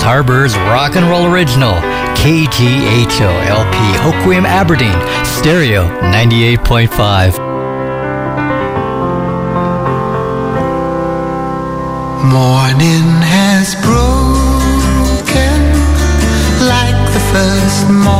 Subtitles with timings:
[0.00, 1.74] is Harbor's rock and roll original,
[2.16, 7.38] KGHO LP, Hoquiam Aberdeen, Stereo 98.5.
[12.24, 15.60] Morning has broken
[16.66, 18.19] like the first morning.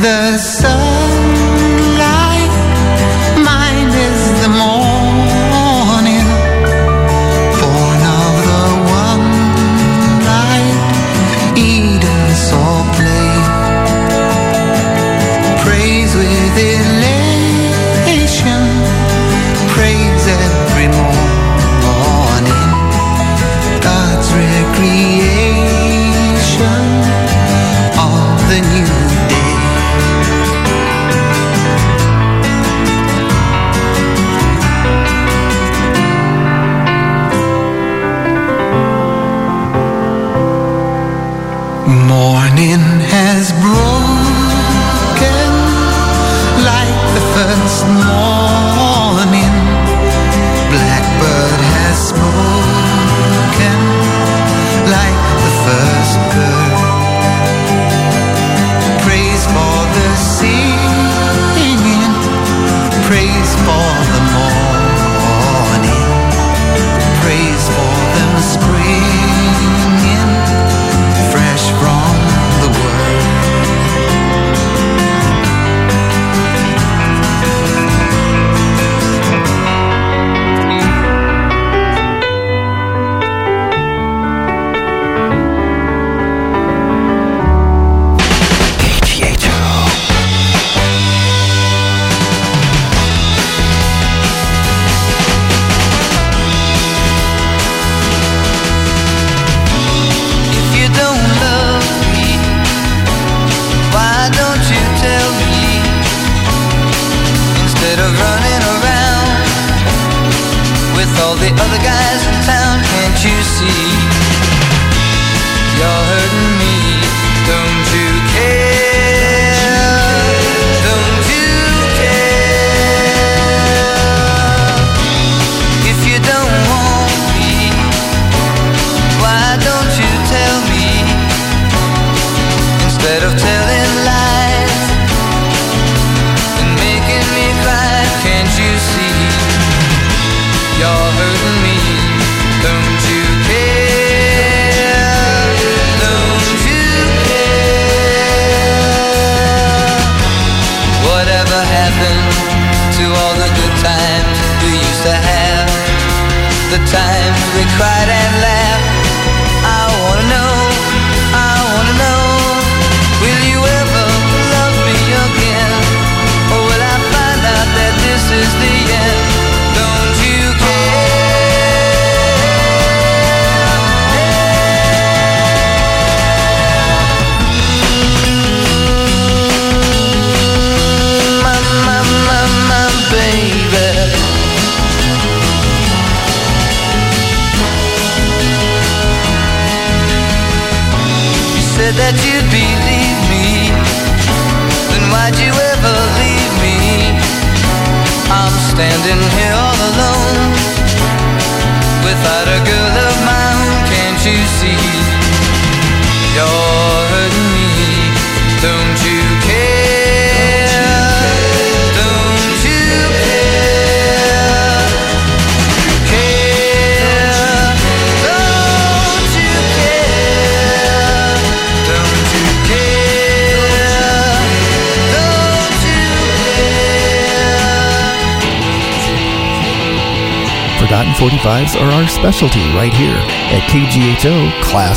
[0.00, 0.91] the sun.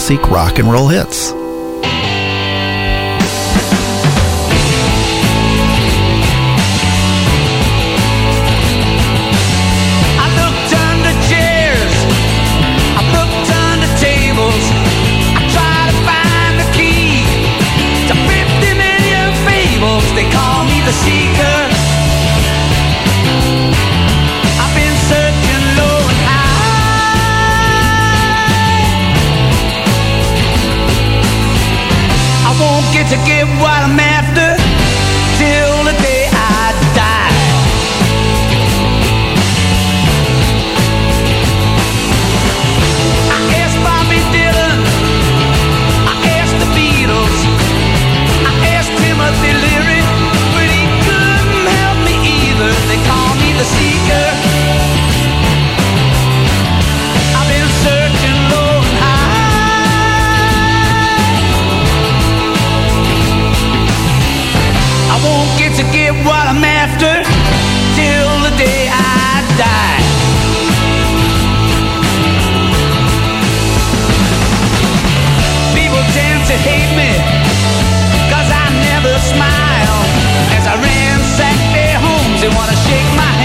[0.05, 1.31] Classic Rock and Roll Hits.
[10.21, 11.95] I looked under chairs,
[12.93, 14.65] I looked under tables,
[15.51, 16.65] try to find the
[33.09, 34.14] to give what a man
[76.63, 76.95] hate
[78.51, 79.99] I never smile.
[80.57, 83.44] As I ransack their homes, they wanna shake my hand.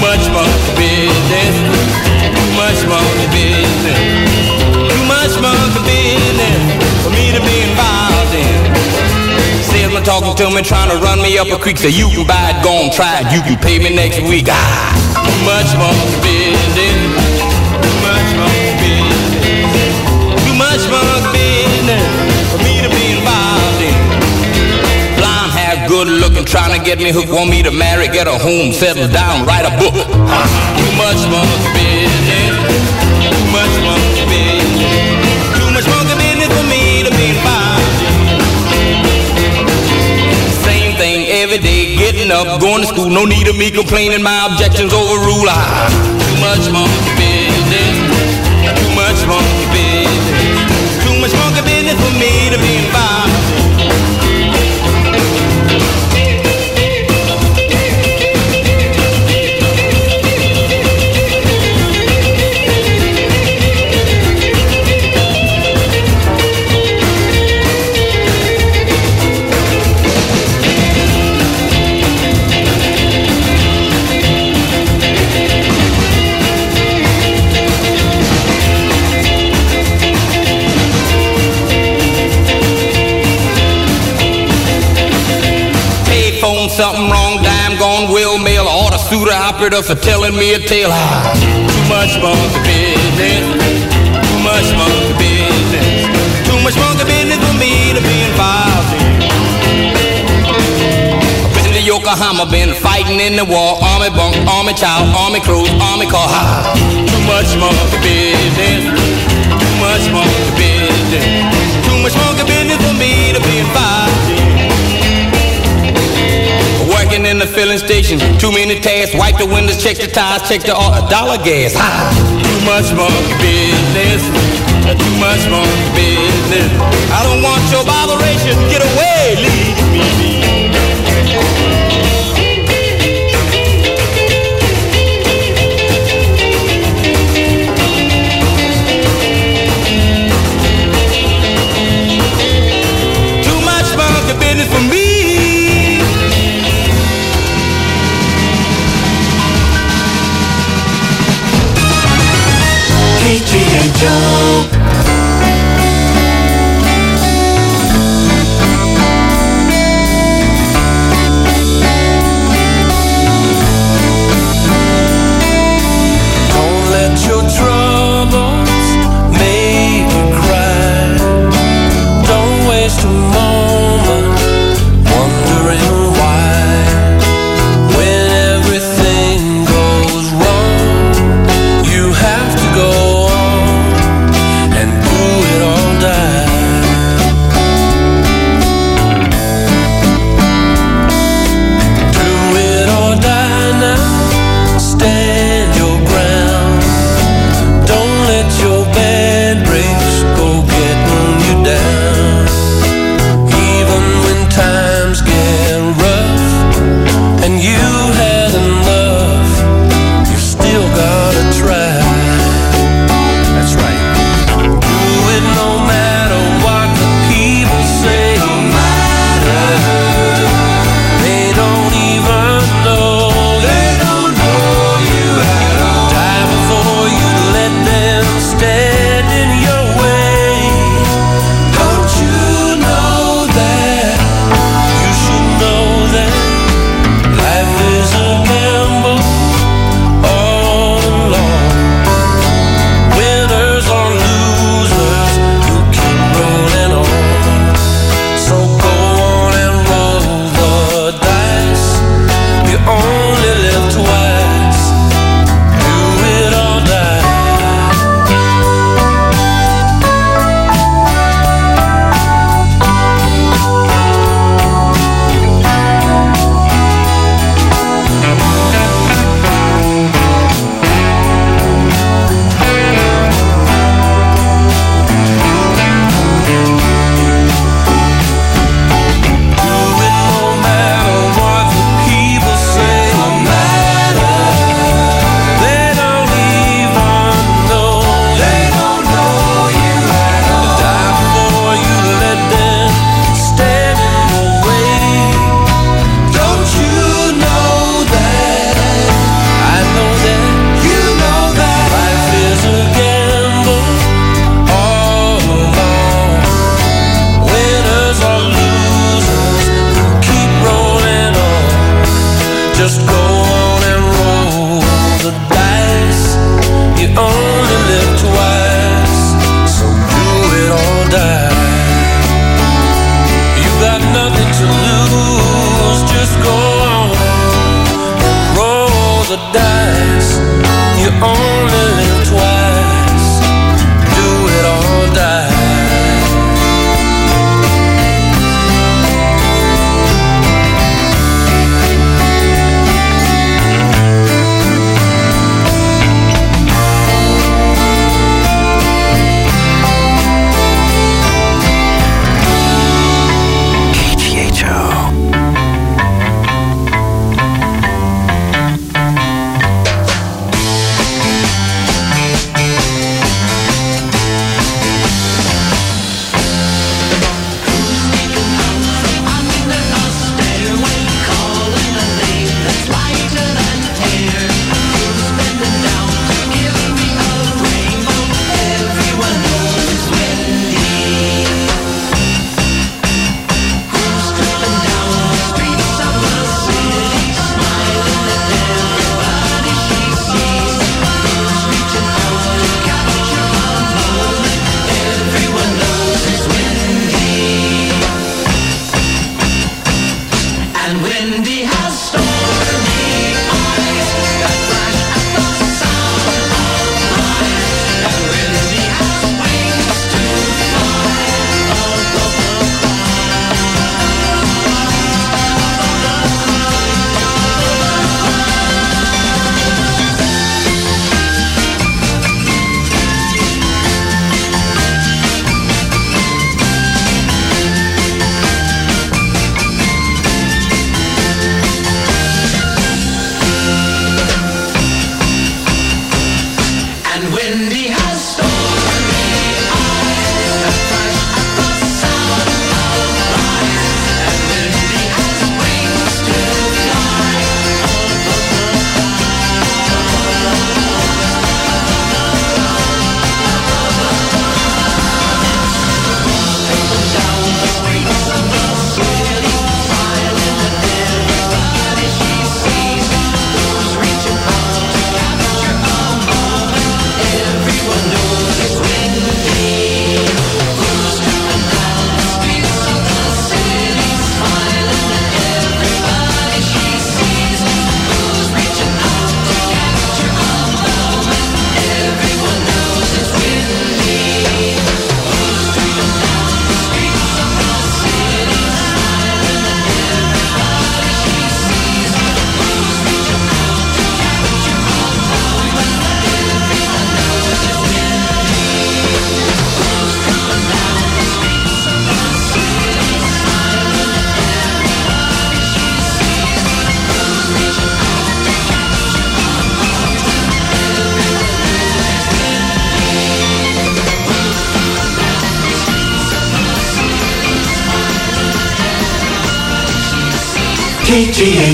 [0.00, 1.56] Too much monkey business.
[2.32, 4.00] Too much monkey business.
[4.88, 8.72] Too much monkey business for me to be involved in.
[9.62, 11.76] Salesman talking to me, trying to run me up a creek.
[11.76, 13.28] Say you can buy it, go on, try it.
[13.30, 14.46] You can pay me next week.
[14.48, 14.88] Ah,
[15.20, 16.89] too much monkey business.
[26.04, 29.08] Good looking, trying to get me hooked, want me to marry, get a home, settle
[29.12, 29.92] down, write a book.
[29.92, 32.80] Too much monkey business,
[33.28, 35.20] too much monkey business,
[35.60, 38.00] too much monkey business for me to be involved.
[40.64, 44.48] Same thing every day, getting up, going to school, no need of me complaining, my
[44.48, 45.52] objections overrule.
[45.52, 45.84] Ah,
[46.16, 47.92] too much monkey business,
[48.72, 52.39] too much monkey business, too much monkey business for me
[89.10, 90.86] Sue the operator for telling me a tale.
[90.94, 93.82] Ah, too much monkey business.
[94.06, 96.06] Too much monkey business.
[96.46, 99.26] Too much monkey business for me to be involved in.
[101.42, 103.82] I've been to Yokohama, been fighting in the war.
[103.82, 106.30] Army bunk, army child, army crew, army car.
[106.30, 106.70] Ah,
[107.10, 108.94] too much monkey business.
[109.58, 111.50] Too much monkey business.
[111.82, 114.39] Too much monkey business for me to be involved in
[117.10, 118.18] working in the filling station.
[118.38, 121.74] Too many tasks, wipe the windows, check the tires, check the oil, dollar gas.
[121.74, 121.90] Ha!
[122.38, 123.10] Too much more
[123.42, 124.22] business.
[124.86, 126.70] Too much more business.
[127.10, 128.54] I don't want your botheration.
[128.70, 130.24] Get away, leave me.
[130.24, 130.29] be.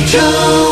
[0.07, 0.66] 这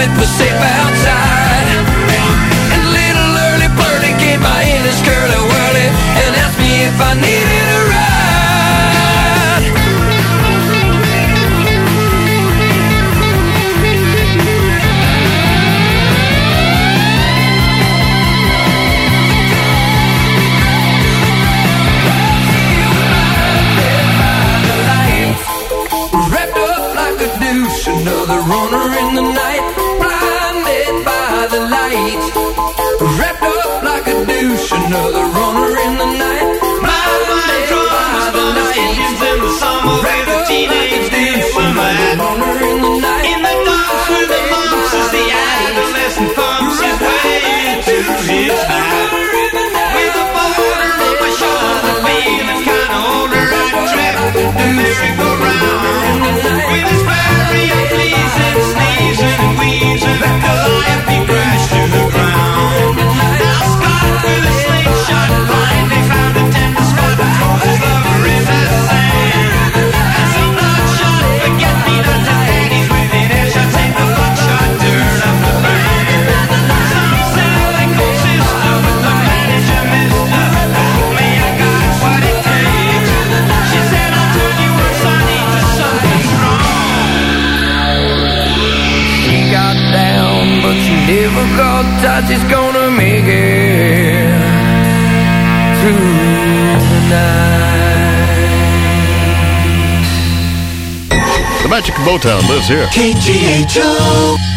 [0.00, 1.27] if it was safe outside.
[34.88, 35.37] another
[92.26, 94.28] just gonna make it
[95.80, 95.94] through
[96.90, 97.68] the night.
[101.62, 102.86] The Magic Motown lives here.
[102.86, 104.47] KGHO.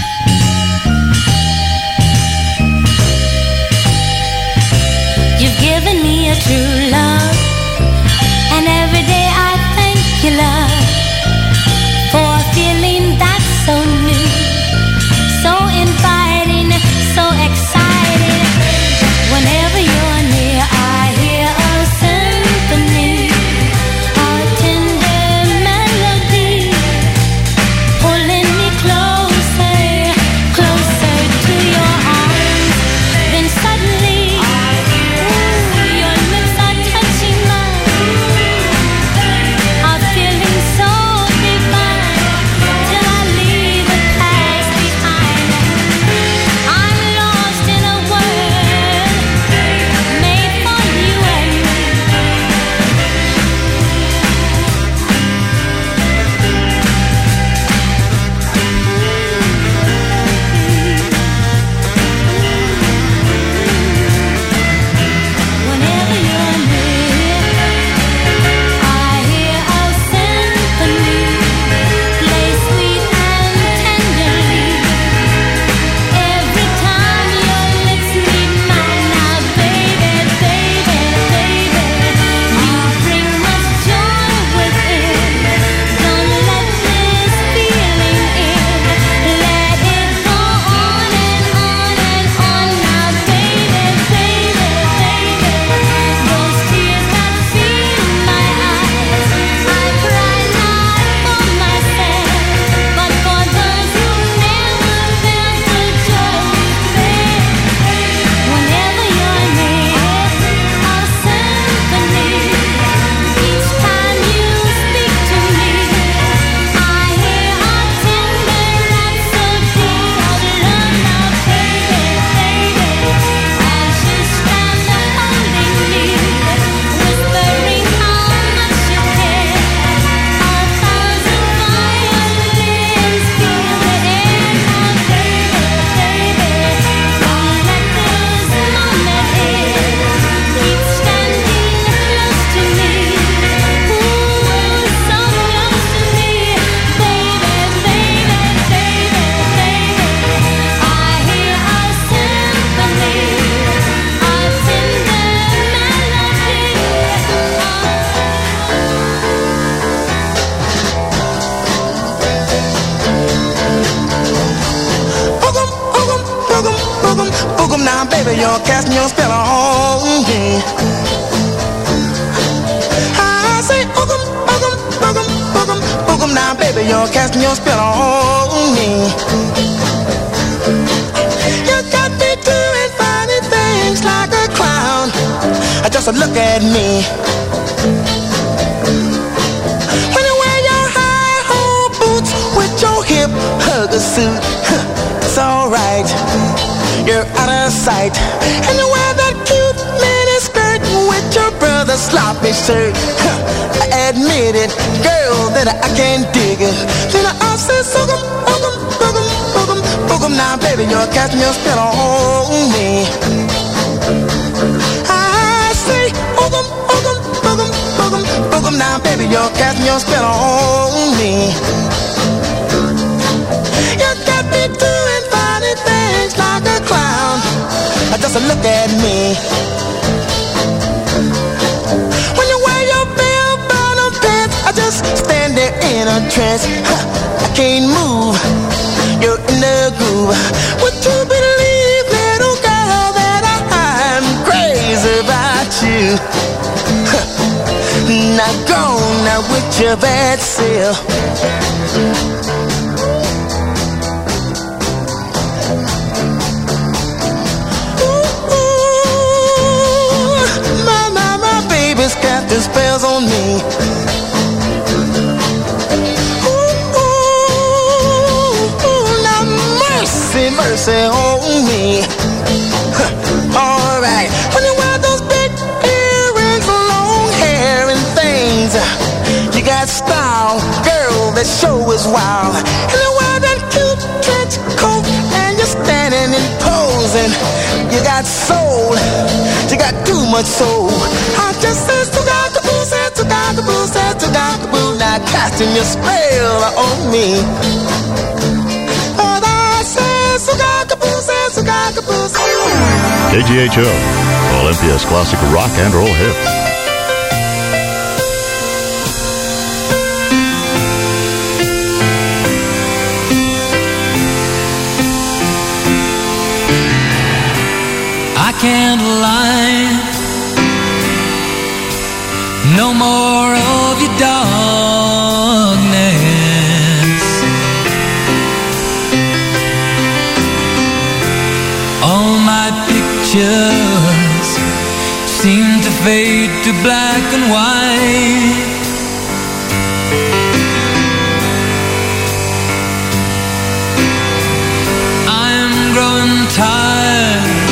[236.12, 236.65] A trance.
[236.88, 238.36] Huh, I can't move.
[239.24, 240.36] You're in the groove.
[240.82, 246.17] Would you believe, little girl, that I'm crazy about you?
[247.12, 247.26] Huh,
[248.38, 248.84] Now go
[249.28, 250.97] now with your bad self.
[259.52, 264.00] Ooh, my, my, my baby's casting spells on me.
[270.62, 272.05] Mercy, on me.
[272.93, 275.49] Huh, Alright, when you wear those big
[275.81, 278.71] earrings, long hair and things,
[279.55, 282.53] you got style, girl, that show is wild.
[282.62, 285.05] And you wear that cute trench coat
[285.41, 287.31] and you're standing and posing.
[287.89, 288.93] You got soul,
[289.69, 290.93] you got too much soul.
[291.41, 294.62] I just said to God, the boo, said to God, the boo, said to God,
[294.62, 297.41] the boo, now casting your spell on me.
[303.31, 303.89] KGHO,
[304.62, 306.60] Olympia's classic rock and roll hits.
[336.04, 338.79] Fade to black and white.
[345.29, 347.69] I'm growing tired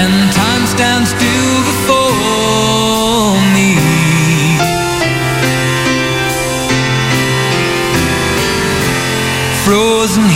[0.00, 3.76] and time stands still before me.
[9.64, 10.29] Frozen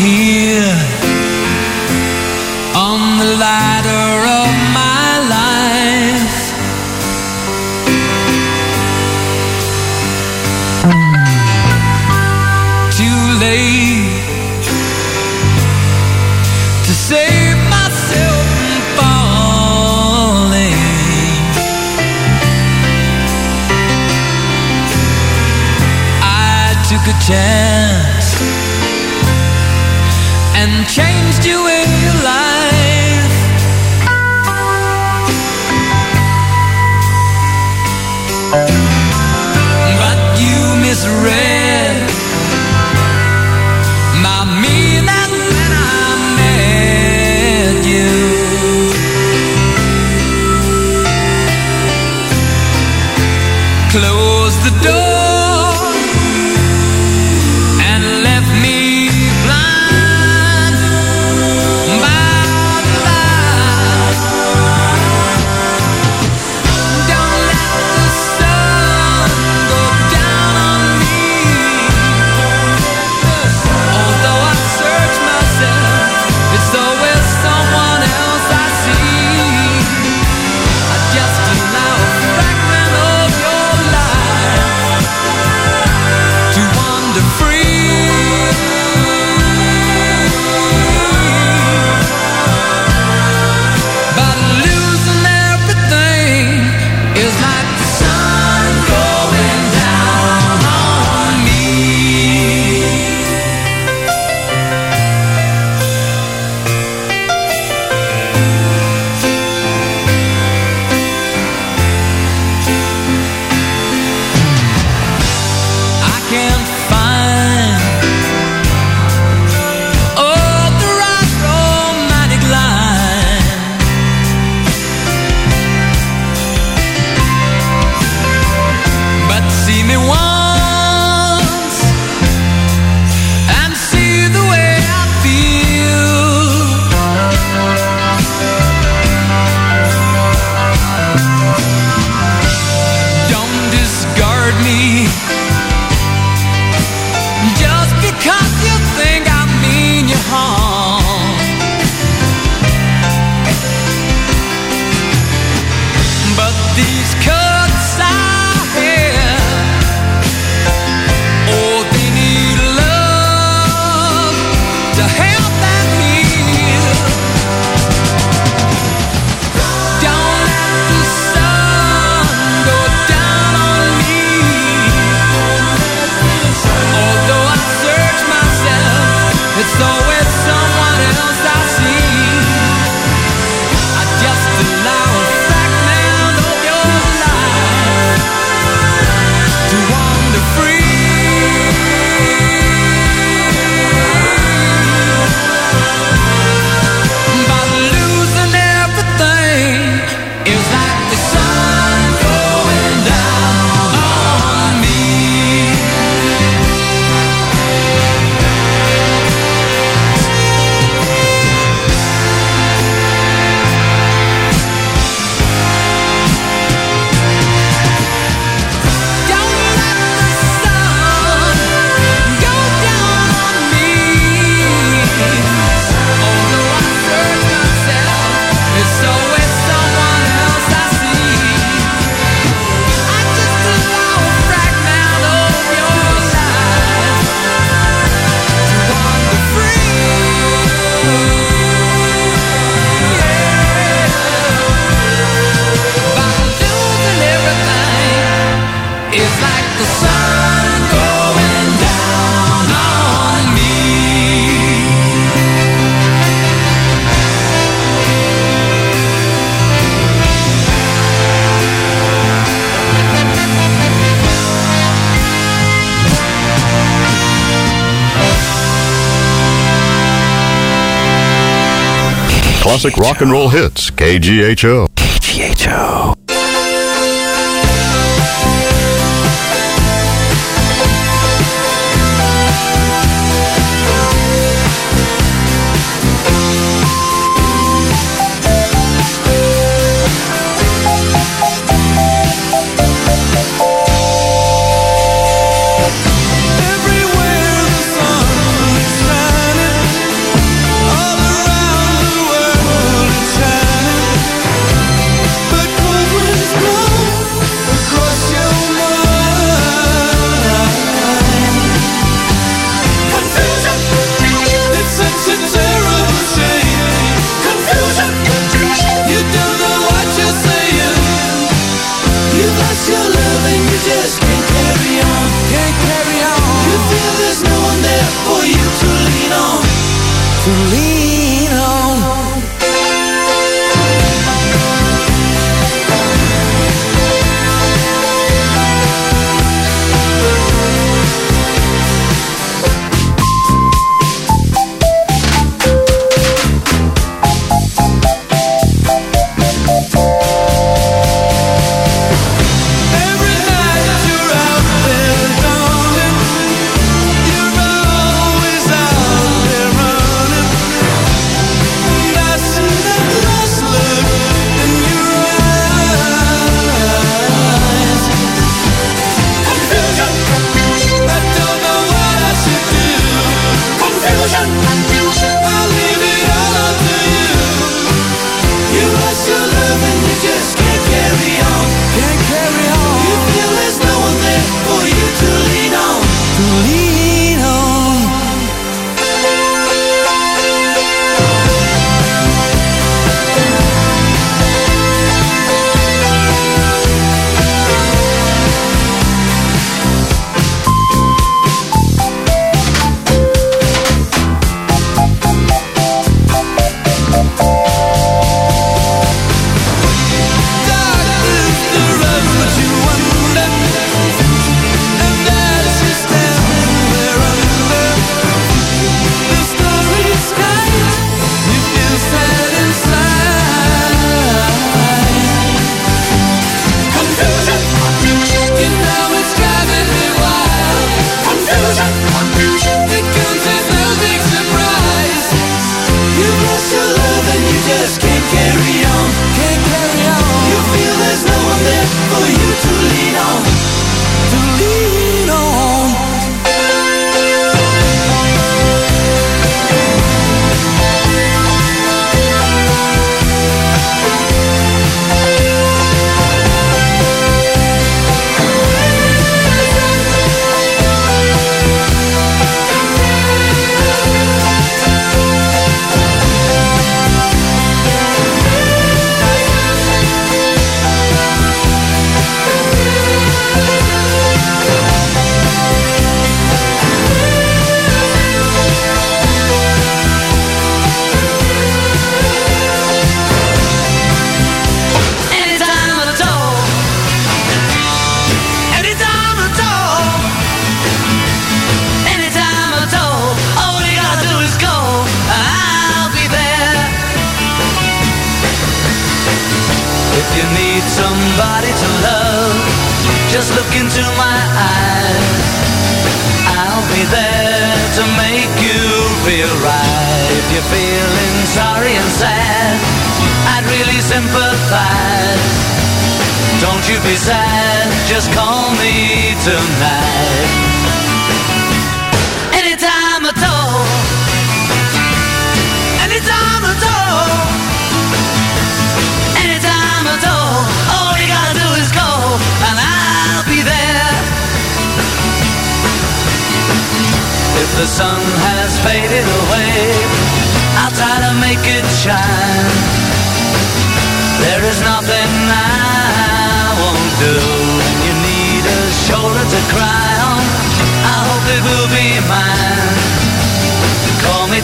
[272.75, 273.93] Classic rock and roll hits.
[273.93, 274.89] KGHO.
[274.97, 276.14] KGHO.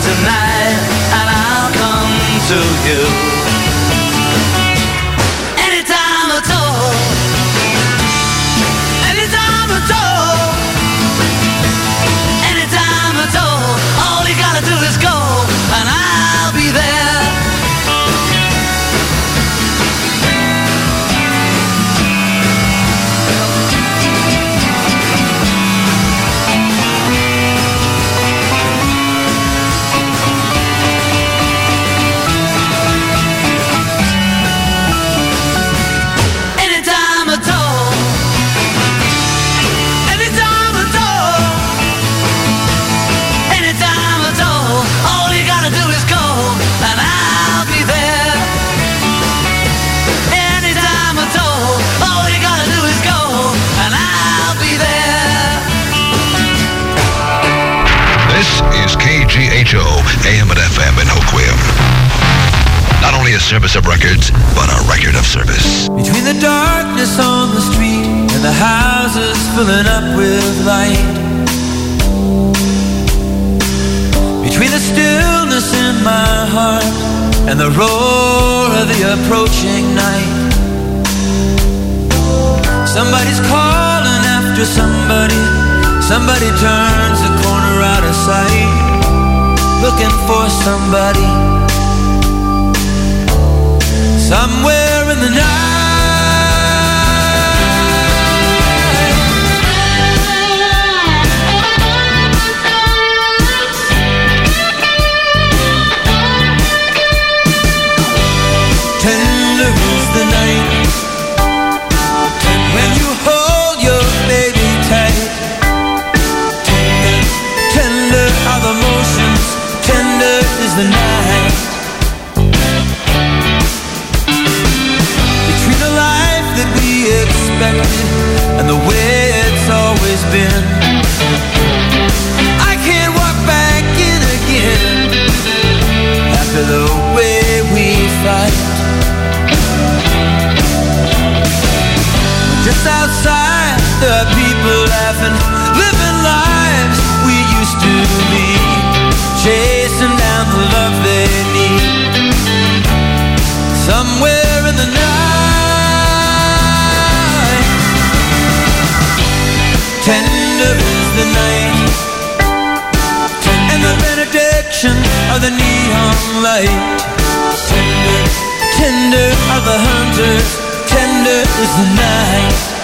[0.03, 0.81] tonight
[1.13, 2.13] and I'll come
[2.49, 3.30] to you.
[63.51, 65.89] service of records, but a record of service.
[65.89, 71.11] Between the darkness on the street and the houses filling up with light.
[74.47, 76.95] Between the stillness in my heart
[77.51, 80.31] and the roar of the approaching night.
[82.87, 85.43] Somebody's calling after somebody.
[86.07, 88.71] Somebody turns the corner out of sight.
[89.83, 91.60] Looking for somebody
[94.31, 95.80] Somewhere in the night.
[128.59, 130.63] and the way it's always been.
[132.71, 135.11] I can't walk back in again
[136.41, 137.87] after the way we
[138.25, 138.57] fight.
[142.65, 143.50] Just outside.
[161.21, 161.97] the night.
[163.73, 164.97] And the benediction
[165.33, 166.81] of the neon light.
[167.69, 168.21] Tender,
[168.81, 172.80] tender are the hunters Tender is the night.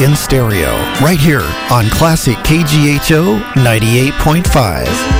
[0.00, 0.70] In stereo,
[1.02, 5.19] right here on Classic KGHO 98.5.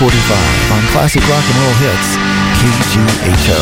[0.00, 2.16] 45 on classic rock and roll hits,
[2.56, 3.59] KGHO.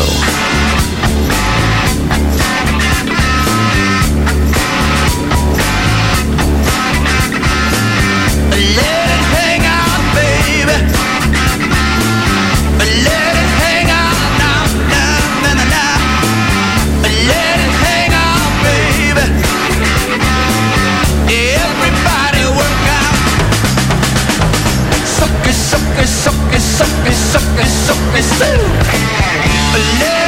[26.59, 28.59] me, suck me, suck me, suck me, suck
[29.73, 29.79] me.
[29.99, 30.18] Love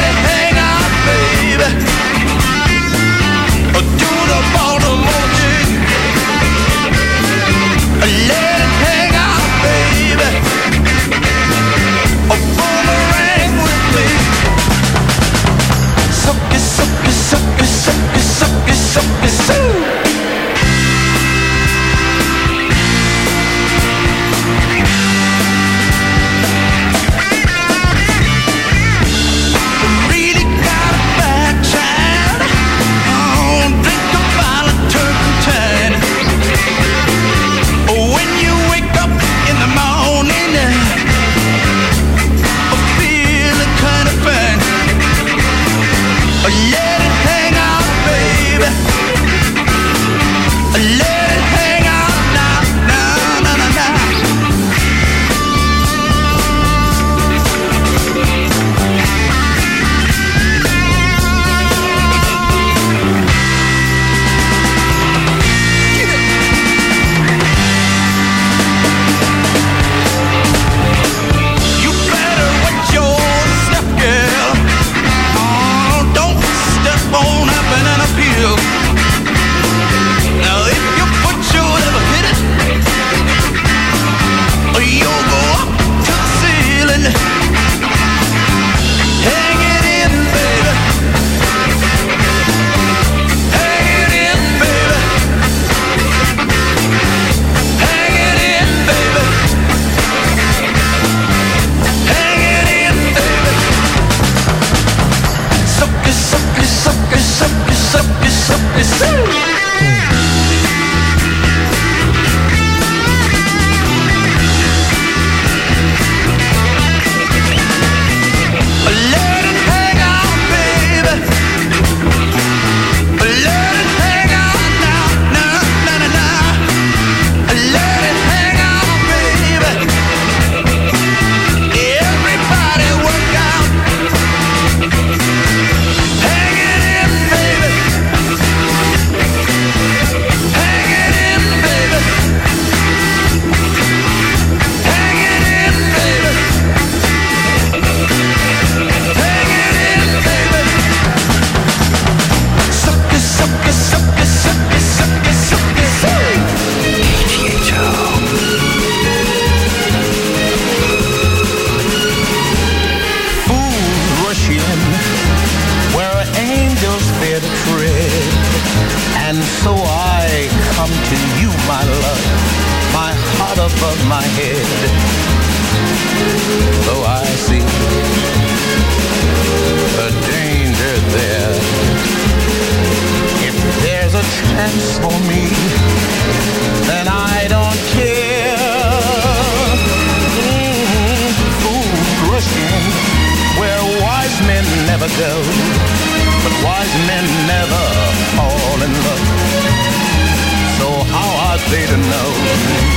[195.22, 195.42] window.
[196.44, 197.84] But wise men never
[198.36, 199.28] fall in love.
[200.78, 202.91] So how are they to know?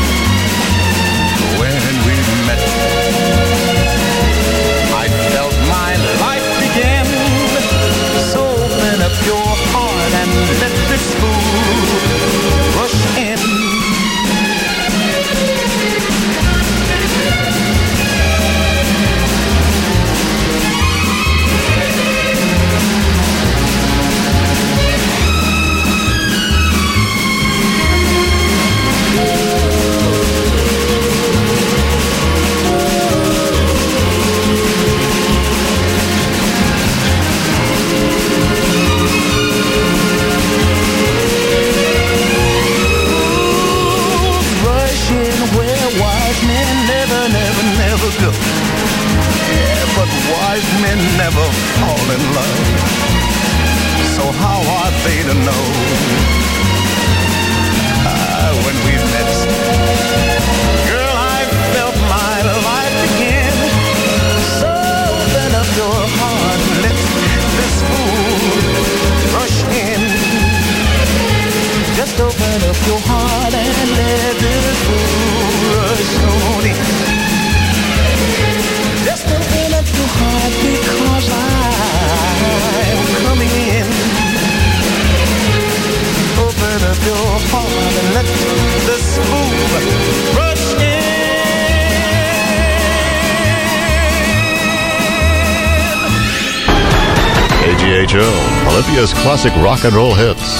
[99.84, 100.53] rock and roll hits.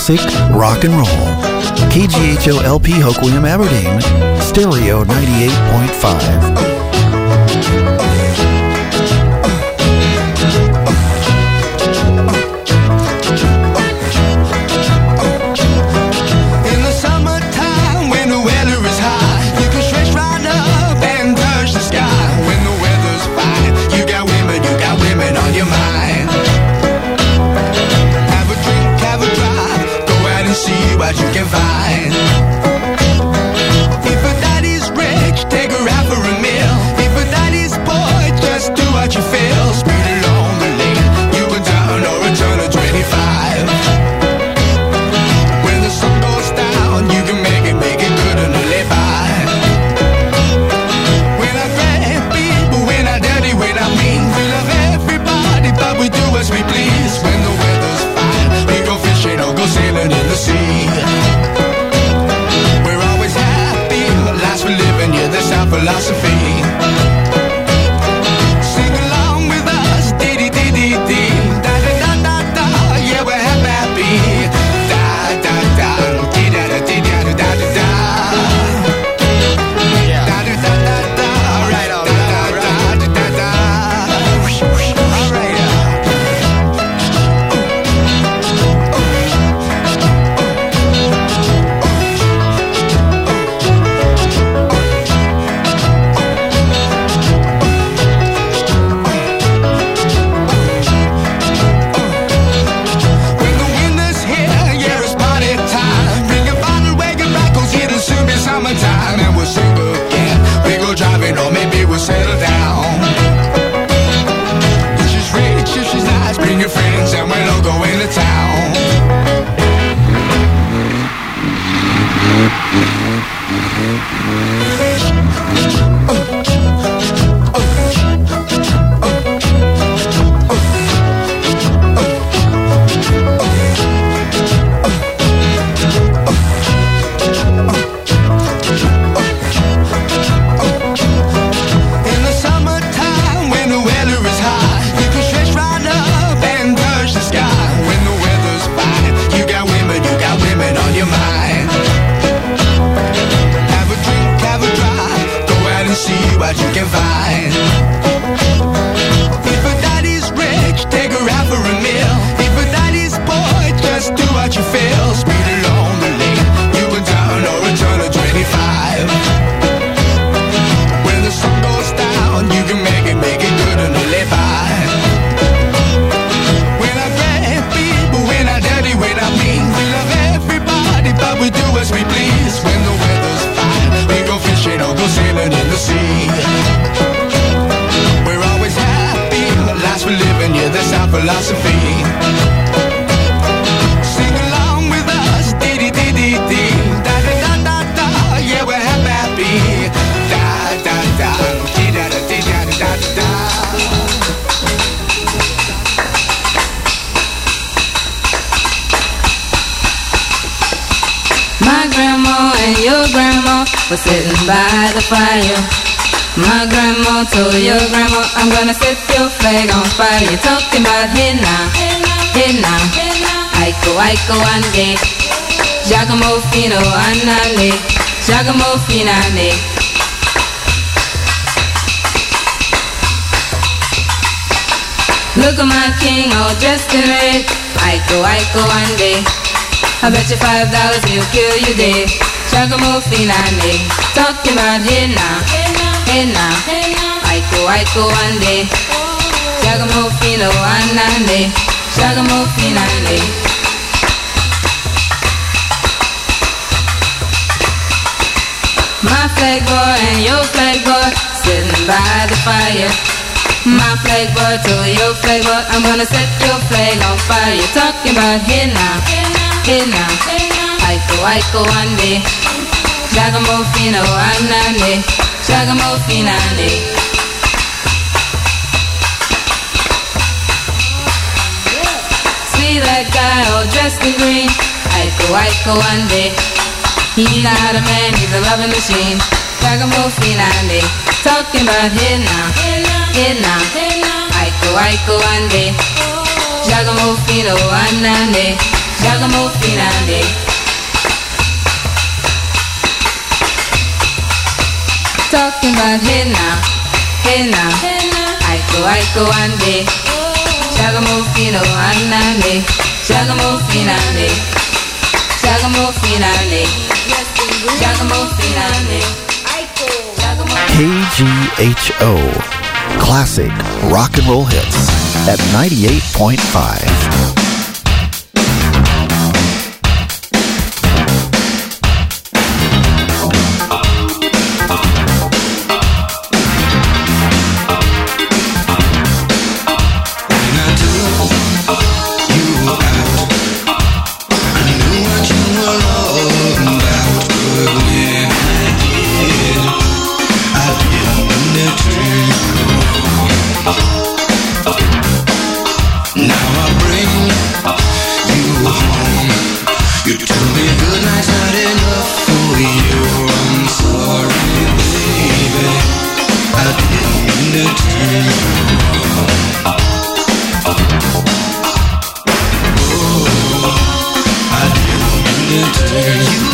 [0.00, 0.20] classic
[0.54, 1.06] rock and roll.
[1.90, 4.00] KGHO LP Hoquiam Aberdeen,
[4.40, 6.69] Stereo 98.5.
[213.90, 215.60] were sitting by the fire.
[216.38, 220.22] My grandma told your grandma, I'm gonna set your flag on fire.
[220.24, 221.68] You're talking about hey now,
[223.66, 224.96] Iko, Iko, ande.
[225.84, 227.72] Jockamo Fino, oh, anale,
[228.24, 229.50] Jockamo Finale.
[235.36, 237.44] Look at my king all dressed in red.
[237.84, 239.24] Iko, Iko, ande.
[240.02, 242.29] I bet you five dollars he'll kill you dead.
[242.50, 243.78] Jockamo Finale.
[244.12, 245.38] Talking about hey now,
[247.30, 248.66] Iko, Iko, ande.
[249.62, 251.50] Jockamo Fino, anale,
[251.94, 253.18] Jockamo Finale.
[259.02, 261.10] My flag boy and your flag boy
[261.42, 262.90] sitting by the fire.
[263.64, 267.62] My flag boy to your flag boy, I'm gonna set your flag on fire.
[267.72, 269.00] Talking about here now,
[269.64, 270.29] here now,
[271.20, 272.22] Iko, Iko, ande.
[273.12, 275.02] Jockamo Fino, anane,
[275.46, 276.70] Jockamo Finale.
[282.56, 284.48] See that guy all dressed in green,
[284.96, 286.32] Iko, Iko, ande.
[287.16, 289.18] He's not a man, he's a loving machine.
[289.60, 290.80] Jockamo Finale,
[291.20, 292.46] talking about here now,
[293.12, 293.60] here now,
[294.40, 295.74] Iko, Iko, ande.
[296.64, 298.56] Jockamo Fino, anane,
[299.02, 300.22] Jockamo Finale.
[305.30, 306.58] Talking about here now,
[307.22, 307.70] here now,
[308.50, 309.86] Iko, Iko, ande.
[310.74, 312.64] Jockamo Fino, anane,
[316.02, 316.66] Finale.
[317.78, 319.02] Jockamo Finale.
[320.74, 322.12] KGHO.
[322.98, 323.52] Classic
[323.92, 324.88] rock and roll hits
[325.28, 327.29] at 98.5.
[375.92, 376.49] You